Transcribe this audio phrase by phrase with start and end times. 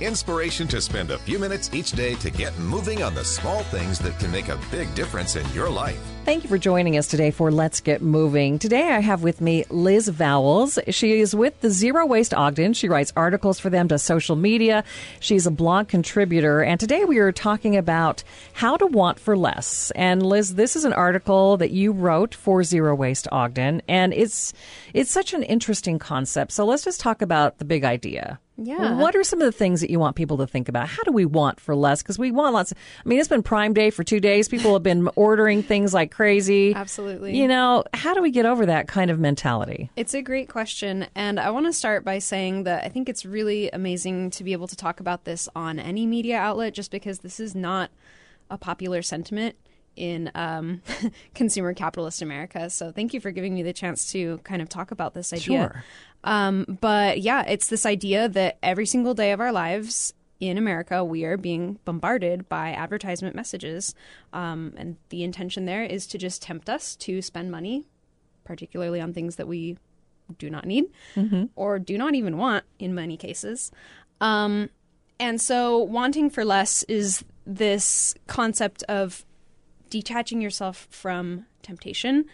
[0.00, 4.00] Inspiration to spend a few minutes each day to get moving on the small things
[4.00, 6.00] that can make a big difference in your life.
[6.24, 8.58] Thank you for joining us today for Let's Get Moving.
[8.58, 10.80] Today I have with me Liz Vowles.
[10.92, 12.72] She is with the Zero Waste Ogden.
[12.72, 14.82] She writes articles for them to social media.
[15.20, 16.60] She's a blog contributor.
[16.60, 19.92] And today we are talking about how to want for less.
[19.94, 23.80] And Liz, this is an article that you wrote for Zero Waste Ogden.
[23.86, 24.52] And it's,
[24.92, 26.50] it's such an interesting concept.
[26.50, 28.40] So let's just talk about the big idea.
[28.56, 28.96] Yeah.
[28.96, 30.88] What are some of the things that you want people to think about?
[30.88, 32.02] How do we want for less?
[32.02, 32.70] Because we want lots.
[32.70, 34.48] Of, I mean, it's been Prime Day for two days.
[34.48, 36.72] People have been ordering things like crazy.
[36.74, 37.36] Absolutely.
[37.36, 39.90] You know, how do we get over that kind of mentality?
[39.96, 41.06] It's a great question.
[41.14, 44.52] And I want to start by saying that I think it's really amazing to be
[44.52, 47.90] able to talk about this on any media outlet just because this is not
[48.50, 49.56] a popular sentiment
[49.96, 50.82] in um,
[51.34, 52.70] consumer capitalist America.
[52.70, 55.42] So thank you for giving me the chance to kind of talk about this idea.
[55.42, 55.84] Sure.
[56.24, 61.04] Um, but yeah, it's this idea that every single day of our lives in America,
[61.04, 63.94] we are being bombarded by advertisement messages.
[64.32, 67.84] Um, and the intention there is to just tempt us to spend money,
[68.44, 69.76] particularly on things that we
[70.38, 70.86] do not need
[71.54, 73.70] or do not even want in many cases.
[74.20, 74.70] Um,
[75.20, 79.24] and so, wanting for less is this concept of
[79.94, 82.24] detaching yourself from temptation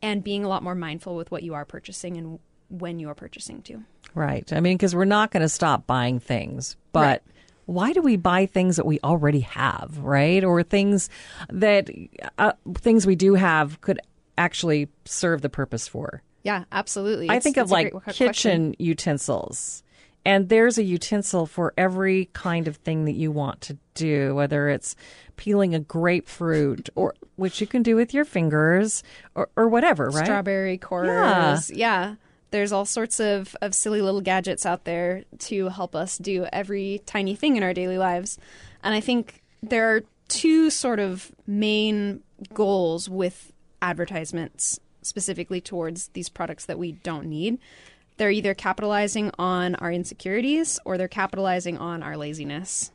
[0.00, 2.38] and being a lot more mindful with what you are purchasing and
[2.70, 3.82] when you are purchasing too.
[4.14, 4.50] Right.
[4.50, 7.00] I mean, because we're not going to stop buying things, but.
[7.00, 7.22] Right.
[7.66, 10.42] Why do we buy things that we already have, right?
[10.42, 11.08] Or things
[11.48, 11.88] that
[12.36, 14.00] uh, things we do have could
[14.36, 16.22] actually serve the purpose for?
[16.42, 17.28] Yeah, absolutely.
[17.28, 18.74] I It's- think of like kitchen question.
[18.80, 19.84] utensils.
[20.24, 24.68] And there's a utensil for every kind of thing that you want to do, whether
[24.68, 24.94] it's
[25.36, 29.02] peeling a grapefruit or which you can do with your fingers
[29.34, 30.24] or, or whatever, right?
[30.24, 31.70] strawberry cores.
[31.70, 32.14] Yeah.
[32.52, 37.00] There's all sorts of, of silly little gadgets out there to help us do every
[37.06, 38.38] tiny thing in our daily lives.
[38.84, 42.22] And I think there are two sort of main
[42.54, 47.58] goals with advertisements specifically towards these products that we don't need.
[48.22, 52.92] They're either capitalizing on our insecurities or they're capitalizing on our laziness.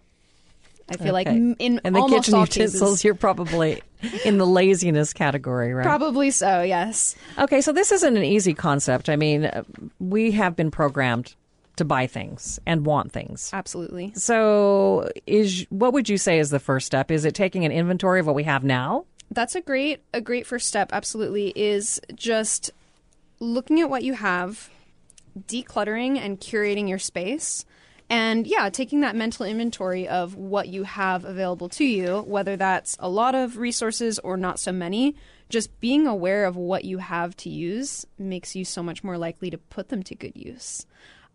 [0.87, 1.35] I feel like Okay.
[1.35, 3.81] m- in and the almost kitchen all utensils, cases, you're probably
[4.23, 5.85] in the laziness category, right?
[5.85, 6.61] probably so.
[6.61, 7.17] Yes.
[7.37, 9.09] Okay, so this isn't an easy concept.
[9.09, 9.63] I mean, uh,
[9.99, 11.35] we have been programmed
[11.75, 13.49] to buy things and want things.
[13.51, 14.13] Absolutely.
[14.15, 17.11] So, is what would you say is the first step?
[17.11, 19.03] Is it taking an inventory of what we have now?
[19.29, 22.71] that's a great a great first step absolutely is just
[23.41, 24.69] looking at what you have
[25.47, 27.65] decluttering and curating your space.
[28.09, 32.95] And yeah taking that mental inventory of what you have available to you whether that's
[33.01, 35.13] a lot of resources or not so many
[35.49, 39.49] just being aware of what you have to use makes you so much more likely
[39.49, 40.85] to put them to good use.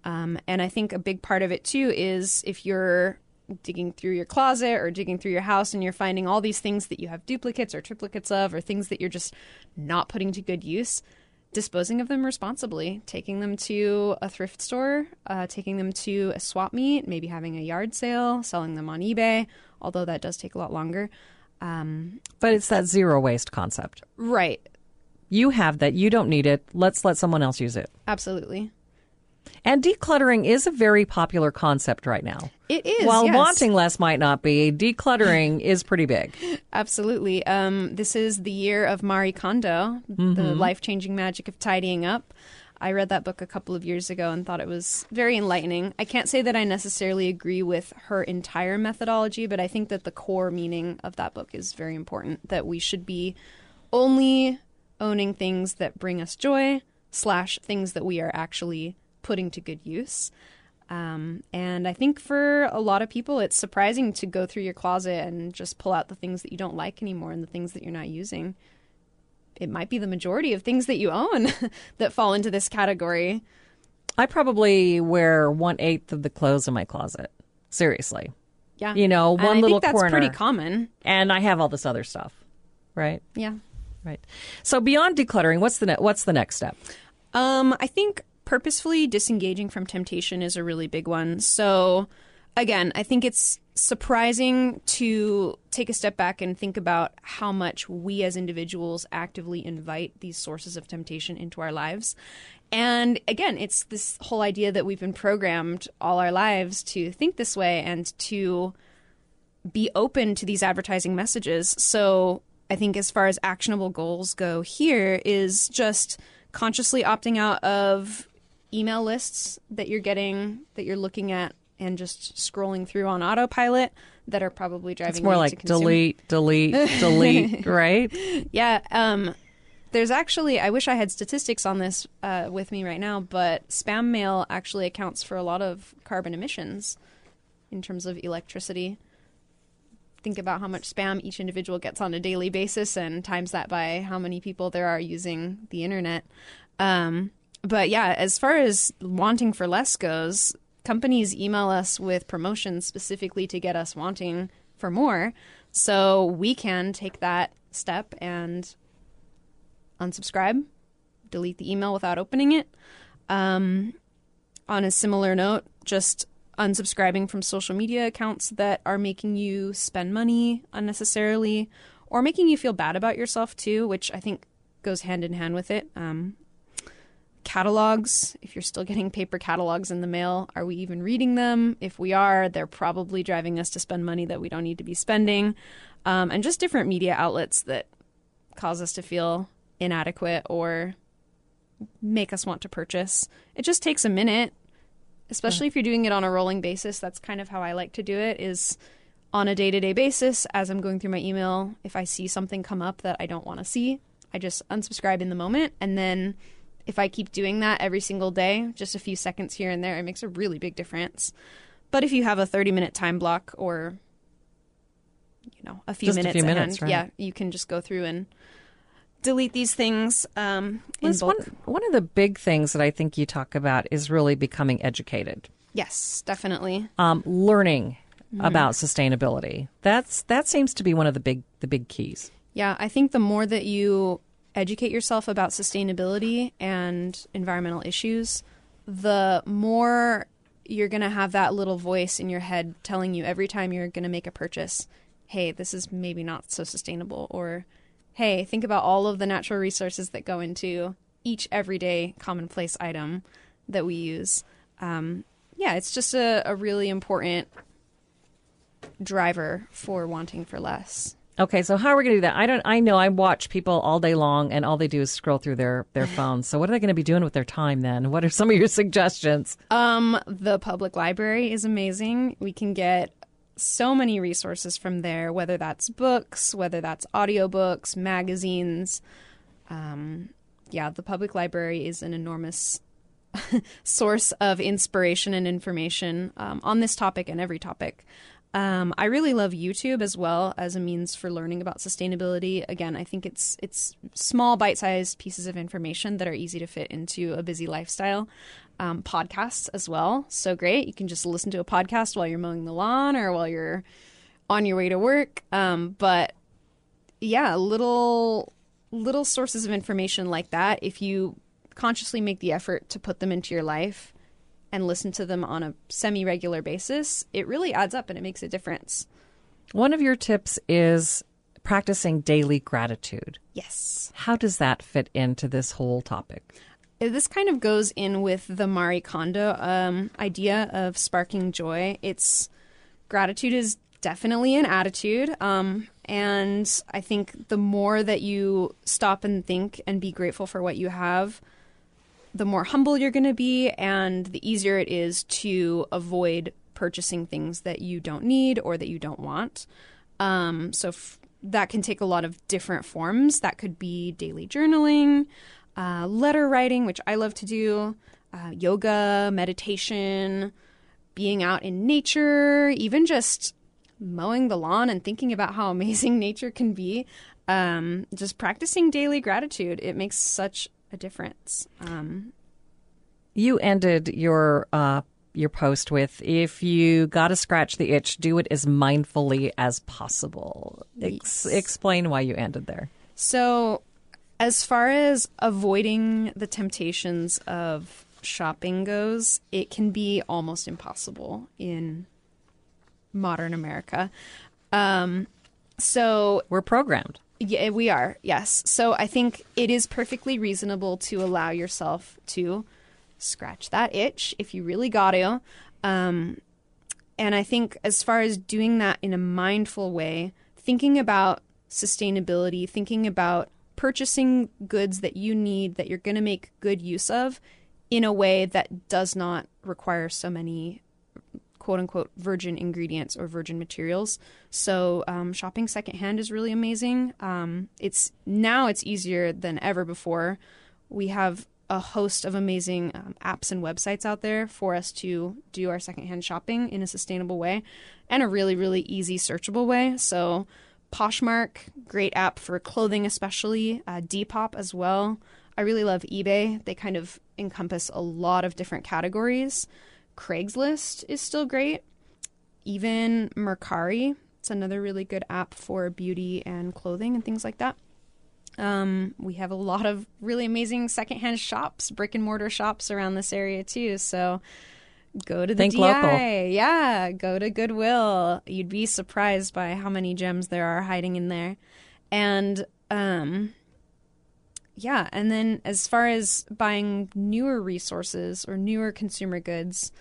[0.05, 3.19] Um, and I think a big part of it too is if you're
[3.63, 6.89] digging through your closet or digging through your house and you're finding all these things
[6.89, 9.35] that you have duplicates or triplicates of or things that you're just
[9.77, 11.03] not putting to good use,
[11.53, 16.41] disposing of them responsibly, taking them to a thrift store, uh, taking them to a
[16.41, 19.47] swap meet, maybe having a yard sale, selling them on eBay,
[19.81, 21.11] although that does take a lot longer.
[21.61, 24.03] Um, But it's that zero waste concept.
[24.17, 24.61] right.
[25.29, 25.95] You have that.
[25.95, 26.63] You don't need it.
[26.75, 27.89] Let's let someone else use it.
[28.07, 28.71] Absolutely.
[29.65, 32.51] And decluttering is a very popular concept right now.
[32.69, 33.07] It is.
[33.07, 33.37] While yes.
[33.37, 36.35] wanting less might not be, decluttering is pretty big.
[36.73, 37.47] Absolutely.
[37.47, 42.35] Um, this is the year of Marie Kondo, the life changing magic of tidying up.
[42.83, 45.95] I read that book a couple of years ago and thought it was very enlightening.
[46.01, 50.03] I can't say that I necessarily agree with her entire methodology, but I think that
[50.03, 53.37] the core meaning of that book is very important that we should be
[53.93, 54.59] only
[55.01, 59.81] owning things that bring us joy, slash, things that we are actually putting to good
[59.85, 60.31] use.
[60.91, 64.75] Um, and I think for a lot of people, it's surprising to go through your
[64.75, 67.73] closet and just pull out the things that you don't like anymore and the things
[67.73, 68.55] that you're not using.
[69.57, 71.49] It might be the majority of things that you own
[71.99, 73.43] that fall into this category.
[74.19, 77.31] I probably wear one eighth of the clothes in my closet.
[77.71, 78.31] Seriously.
[78.77, 78.95] Yeah.
[78.95, 80.11] You know, one I little think that's corner.
[80.11, 80.89] pretty common.
[81.05, 82.35] And I have all this other stuff.
[82.95, 83.23] Right?
[83.35, 83.55] Yeah.
[84.05, 84.21] Right.
[84.63, 86.77] So beyond decluttering, what's the ne- what's the next step?
[87.33, 91.41] Um, I think purposefully disengaging from temptation is a really big one.
[91.41, 92.09] So,
[92.57, 97.89] again, I think it's surprising to take a step back and think about how much
[97.89, 102.15] we as individuals actively invite these sources of temptation into our lives.
[102.71, 107.37] And again, it's this whole idea that we've been programmed all our lives to think
[107.37, 108.75] this way and to
[109.71, 111.75] be open to these advertising messages.
[111.79, 116.19] So I think as far as actionable goals go here is just
[116.53, 118.29] consciously opting out of
[118.73, 123.93] email lists that you're getting that you're looking at and just scrolling through on autopilot
[124.29, 128.13] that are probably driving It's more like delete, delete, delete, right?
[128.53, 128.81] Yeah.
[128.91, 129.35] Um,
[129.91, 133.69] there's actually, I wish I had statistics on this uh, with me right now, but
[133.69, 136.97] spam mail actually accounts for a lot of carbon emissions
[137.71, 138.99] in terms of electricity.
[140.23, 143.69] Think about how much spam each individual gets on a daily basis and times that
[143.69, 146.25] by how many people there are using the internet.
[146.79, 150.55] Um, but yeah, as far as wanting for less goes,
[150.85, 155.33] companies email us with promotions specifically to get us wanting for more.
[155.71, 158.75] So we can take that step and
[160.01, 160.65] unsubscribe,
[161.31, 162.69] delete the email without opening it.
[163.29, 163.95] Um,
[164.69, 166.27] on a similar note, just
[166.59, 171.71] unsubscribing from social media accounts that are making you spend money unnecessarily
[172.09, 174.47] or making you feel bad about yourself too, which I think
[174.83, 175.89] goes hand in hand with it.
[175.97, 176.35] Um,
[177.45, 181.77] catalogs, if you're still getting paper catalogs in the mail, are we even reading them?
[181.81, 184.85] If we are, they're probably driving us to spend money that we don't need to
[184.85, 185.55] be spending.
[186.05, 187.87] Um, and just different media outlets that
[188.57, 189.49] cause us to feel
[189.81, 190.95] inadequate or
[192.01, 193.29] make us want to purchase.
[193.55, 194.53] It just takes a minute,
[195.31, 196.99] especially if you're doing it on a rolling basis.
[196.99, 198.79] That's kind of how I like to do it is
[199.33, 202.83] on a day-to-day basis as I'm going through my email, if I see something come
[202.83, 204.01] up that I don't want to see,
[204.33, 206.35] I just unsubscribe in the moment and then
[206.87, 209.99] if I keep doing that every single day, just a few seconds here and there,
[209.99, 211.33] it makes a really big difference.
[211.91, 213.95] But if you have a 30 minute time block or
[215.45, 216.89] you know, a few Just a minutes few at minutes, hand, right.
[216.91, 218.27] yeah, you can just go through and
[219.23, 223.27] delete these things um, Liz, one, one of the big things that I think you
[223.27, 226.89] talk about is really becoming educated, Yes, definitely.
[226.99, 227.97] um, learning
[228.35, 228.47] Mm-hmm.
[228.47, 229.69] about sustainability.
[229.83, 232.31] That's that seems to be one of the big the big keys.
[232.55, 234.23] Yeah, I think the more that you
[234.55, 238.43] educate yourself about sustainability and environmental issues,
[238.87, 240.27] the more
[240.65, 243.89] you're going to have that little voice in your head telling you every time you're
[243.89, 244.87] going to make a purchase,
[245.27, 247.67] hey, this is maybe not so sustainable, or
[248.15, 250.95] hey, think about all of the natural resources that go into
[251.25, 253.23] each everyday commonplace item
[253.69, 254.45] that we use.
[254.81, 255.25] Um,
[255.57, 257.49] yeah, it's just a, a really important
[259.03, 261.17] driver for wanting for less.
[261.39, 262.37] Okay, so how are we going to do that?
[262.37, 262.63] I don't.
[262.65, 265.57] I know I watch people all day long, and all they do is scroll through
[265.57, 266.47] their their phones.
[266.47, 268.11] So what are they going to be doing with their time then?
[268.11, 269.57] What are some of your suggestions?
[269.71, 272.37] Um, the public library is amazing.
[272.39, 273.15] We can get
[273.57, 279.01] so many resources from there, whether that's books, whether that's audiobooks, magazines.
[279.71, 280.31] Um,
[280.71, 282.81] yeah, the public library is an enormous
[283.85, 288.05] source of inspiration and information um, on this topic and every topic.
[288.55, 292.65] Um, I really love YouTube as well as a means for learning about sustainability.
[292.69, 296.89] Again, I think it's it's small, bite-sized pieces of information that are easy to fit
[296.91, 298.29] into a busy lifestyle.
[298.79, 300.87] Um, podcasts as well, so great.
[300.87, 303.85] You can just listen to a podcast while you're mowing the lawn or while you're
[304.51, 305.43] on your way to work.
[305.53, 306.33] Um, but
[307.21, 308.53] yeah, little
[308.91, 310.79] little sources of information like that.
[310.83, 311.37] If you
[311.75, 314.12] consciously make the effort to put them into your life
[314.73, 318.23] and listen to them on a semi regular basis, it really adds up and it
[318.23, 319.07] makes a difference.
[319.73, 321.23] One of your tips is
[321.63, 323.39] practicing daily gratitude.
[323.53, 324.11] Yes.
[324.15, 326.55] How does that fit into this whole topic?
[327.01, 331.99] Uh, This kind of goes in with the Marie Kondo um, idea of sparking joy.
[332.03, 332.49] It's
[333.09, 335.35] gratitude is definitely an attitude.
[335.41, 340.63] Um, and I think the more that you stop and think and be grateful for
[340.63, 341.41] what you have,
[342.35, 347.27] the more humble you're going to be, and the easier it is to avoid purchasing
[347.27, 349.67] things that you don't need or that you don't want.
[350.19, 353.41] Um, so f- that can take a lot of different forms.
[353.41, 355.27] That could be daily journaling,
[355.77, 357.97] uh, letter writing, which I love to do,
[358.33, 360.53] uh, yoga, meditation,
[361.15, 363.55] being out in nature, even just
[364.01, 367.07] mowing the lawn and thinking about how amazing nature can be.
[367.49, 371.67] Um, just practicing daily gratitude, it makes such a difference.
[371.81, 372.33] Um,
[373.35, 375.03] You ended your uh,
[375.35, 379.81] your post with if you got to scratch the itch, do it as mindfully as
[379.81, 380.87] possible.
[381.01, 381.47] Ex- Yes.
[381.47, 382.91] explain why you ended there.
[383.15, 383.81] So,
[384.39, 392.07] as far as avoiding the temptations of shopping goes, it can be almost impossible in
[393.15, 394.11] modern America.
[394.73, 395.27] Um,
[395.79, 397.19] so, We're programmed.
[397.43, 398.63] Yeah, we are, yes.
[398.67, 402.65] So, I think it is perfectly reasonable to allow yourself to
[403.19, 405.41] scratch that itch if you really got to.
[405.85, 406.39] Um,
[407.19, 412.69] and I think as far as doing that in a mindful way, thinking about sustainability,
[412.69, 417.41] thinking about purchasing goods that you need that you're going to make good use of
[417.91, 420.83] in a way that does not require so many
[421.63, 424.19] quote unquote virgin ingredients or virgin materials.
[424.51, 427.15] So um, shopping secondhand is really amazing.
[427.21, 430.41] Um, it's now it's easier than ever before.
[430.89, 435.37] We have a host of amazing um, apps and websites out there for us to
[435.53, 437.63] do our secondhand shopping in a sustainable way
[438.11, 439.97] and a really really easy searchable way.
[439.97, 440.49] So
[440.93, 443.83] Poshmark, great app for clothing especially.
[443.87, 445.21] Uh, Depop as well.
[445.57, 446.65] I really love eBay.
[446.65, 449.69] They kind of encompass a lot of different categories.
[450.17, 451.83] Craigslist is still great.
[452.65, 457.77] Even Mercari, it's another really good app for beauty and clothing and things like that.
[458.59, 463.15] Um, we have a lot of really amazing secondhand shops, brick and mortar shops around
[463.15, 463.99] this area too.
[463.99, 464.41] So
[465.25, 465.81] go to the Think DI.
[465.81, 466.19] local.
[466.51, 468.43] Yeah, go to Goodwill.
[468.47, 471.57] You'd be surprised by how many gems there are hiding in there.
[472.11, 473.55] And um
[474.75, 479.93] yeah, and then as far as buying newer resources or newer consumer goods,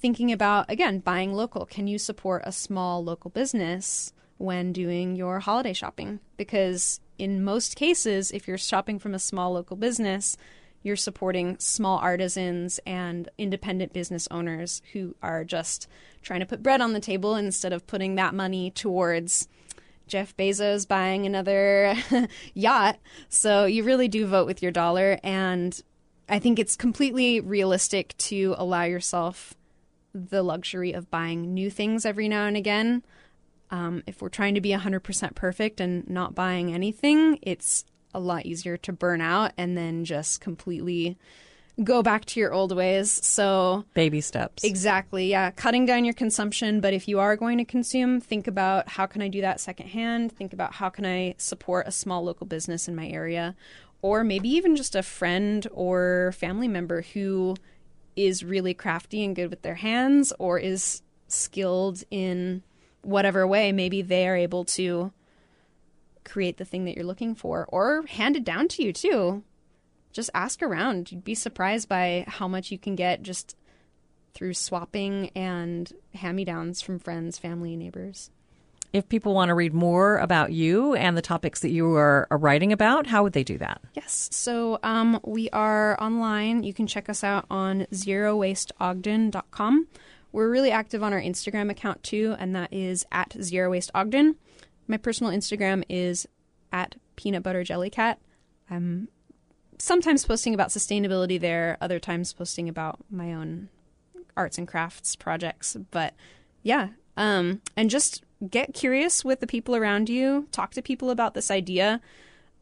[0.00, 1.66] thinking about again buying local.
[1.66, 6.20] Can you support a small local business when doing your holiday shopping?
[6.36, 10.36] Because in most cases, if you're shopping from a small local business,
[10.82, 15.86] you're supporting small artisans and independent business owners who are just
[16.22, 19.46] trying to put bread on the table instead of putting that money towards
[20.10, 21.94] Jeff Bezos buying another
[22.54, 22.98] yacht.
[23.28, 25.18] So you really do vote with your dollar.
[25.22, 25.80] And
[26.28, 29.54] I think it's completely realistic to allow yourself
[30.12, 33.04] the luxury of buying new things every now and again.
[33.70, 38.44] Um, if we're trying to be 100% perfect and not buying anything, it's a lot
[38.44, 41.16] easier to burn out and then just completely
[41.82, 43.10] go back to your old ways.
[43.10, 44.64] So Baby steps.
[44.64, 45.28] Exactly.
[45.28, 45.50] Yeah.
[45.50, 46.80] Cutting down your consumption.
[46.80, 50.32] But if you are going to consume, think about how can I do that secondhand?
[50.32, 53.54] Think about how can I support a small local business in my area?
[54.02, 57.56] Or maybe even just a friend or family member who
[58.16, 62.62] is really crafty and good with their hands or is skilled in
[63.02, 63.72] whatever way.
[63.72, 65.12] Maybe they are able to
[66.24, 69.42] create the thing that you're looking for or hand it down to you too
[70.12, 71.10] just ask around.
[71.12, 73.56] You'd be surprised by how much you can get just
[74.34, 78.30] through swapping and hand me downs from friends, family, neighbors.
[78.92, 82.38] If people want to read more about you and the topics that you are, are
[82.38, 83.80] writing about, how would they do that?
[83.94, 84.28] Yes.
[84.32, 86.64] So um, we are online.
[86.64, 89.86] You can check us out on zerowasteogden.com.
[90.32, 94.34] We're really active on our Instagram account too, and that is at zerowasteogden.
[94.88, 96.26] My personal Instagram is
[96.72, 98.18] at Peanut Butter Jelly Cat.
[98.68, 99.08] I'm
[99.80, 103.68] sometimes posting about sustainability there, other times posting about my own
[104.36, 105.76] arts and crafts projects.
[105.90, 106.14] But
[106.62, 110.48] yeah, um, and just get curious with the people around you.
[110.52, 112.00] Talk to people about this idea.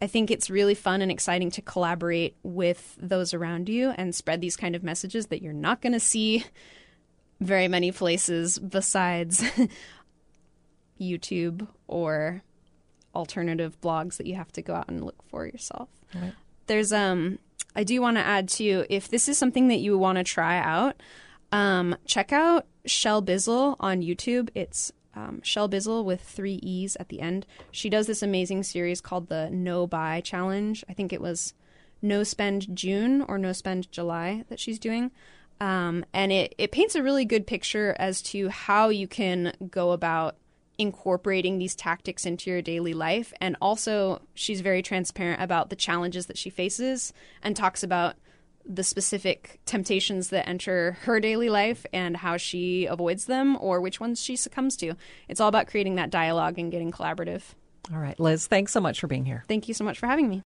[0.00, 4.40] I think it's really fun and exciting to collaborate with those around you and spread
[4.40, 6.44] these kind of messages that you're not going to see
[7.40, 9.44] very many places besides
[11.00, 12.42] YouTube or
[13.14, 15.88] alternative blogs that you have to go out and look for yourself.
[16.68, 17.38] There's um
[17.74, 20.58] I do want to add too if this is something that you want to try
[20.58, 21.02] out,
[21.50, 24.50] um check out Shelbizleee on YouTube.
[24.54, 27.46] It's um, Shelbizleee with three E's at the end.
[27.72, 30.84] She does this amazing series called the No Buy Challenge.
[30.88, 31.54] I think it was
[32.00, 35.10] No Spend June or No Spend July that she's doing.
[35.60, 39.90] Um, and it, it paints a really good picture as to how you can go
[39.90, 40.36] about
[40.78, 43.32] incorporating these tactics into your daily life.
[43.40, 48.14] And also, she's very transparent about the challenges that she faces and talks about
[48.64, 53.98] the specific temptations that enter her daily life and how she avoids them or which
[53.98, 54.94] ones she succumbs to.
[55.26, 57.42] It's all about creating that dialogue and getting collaborative.
[57.92, 59.42] All right, Liz, thanks so much for being here.
[59.48, 60.42] Thank you so much for having me.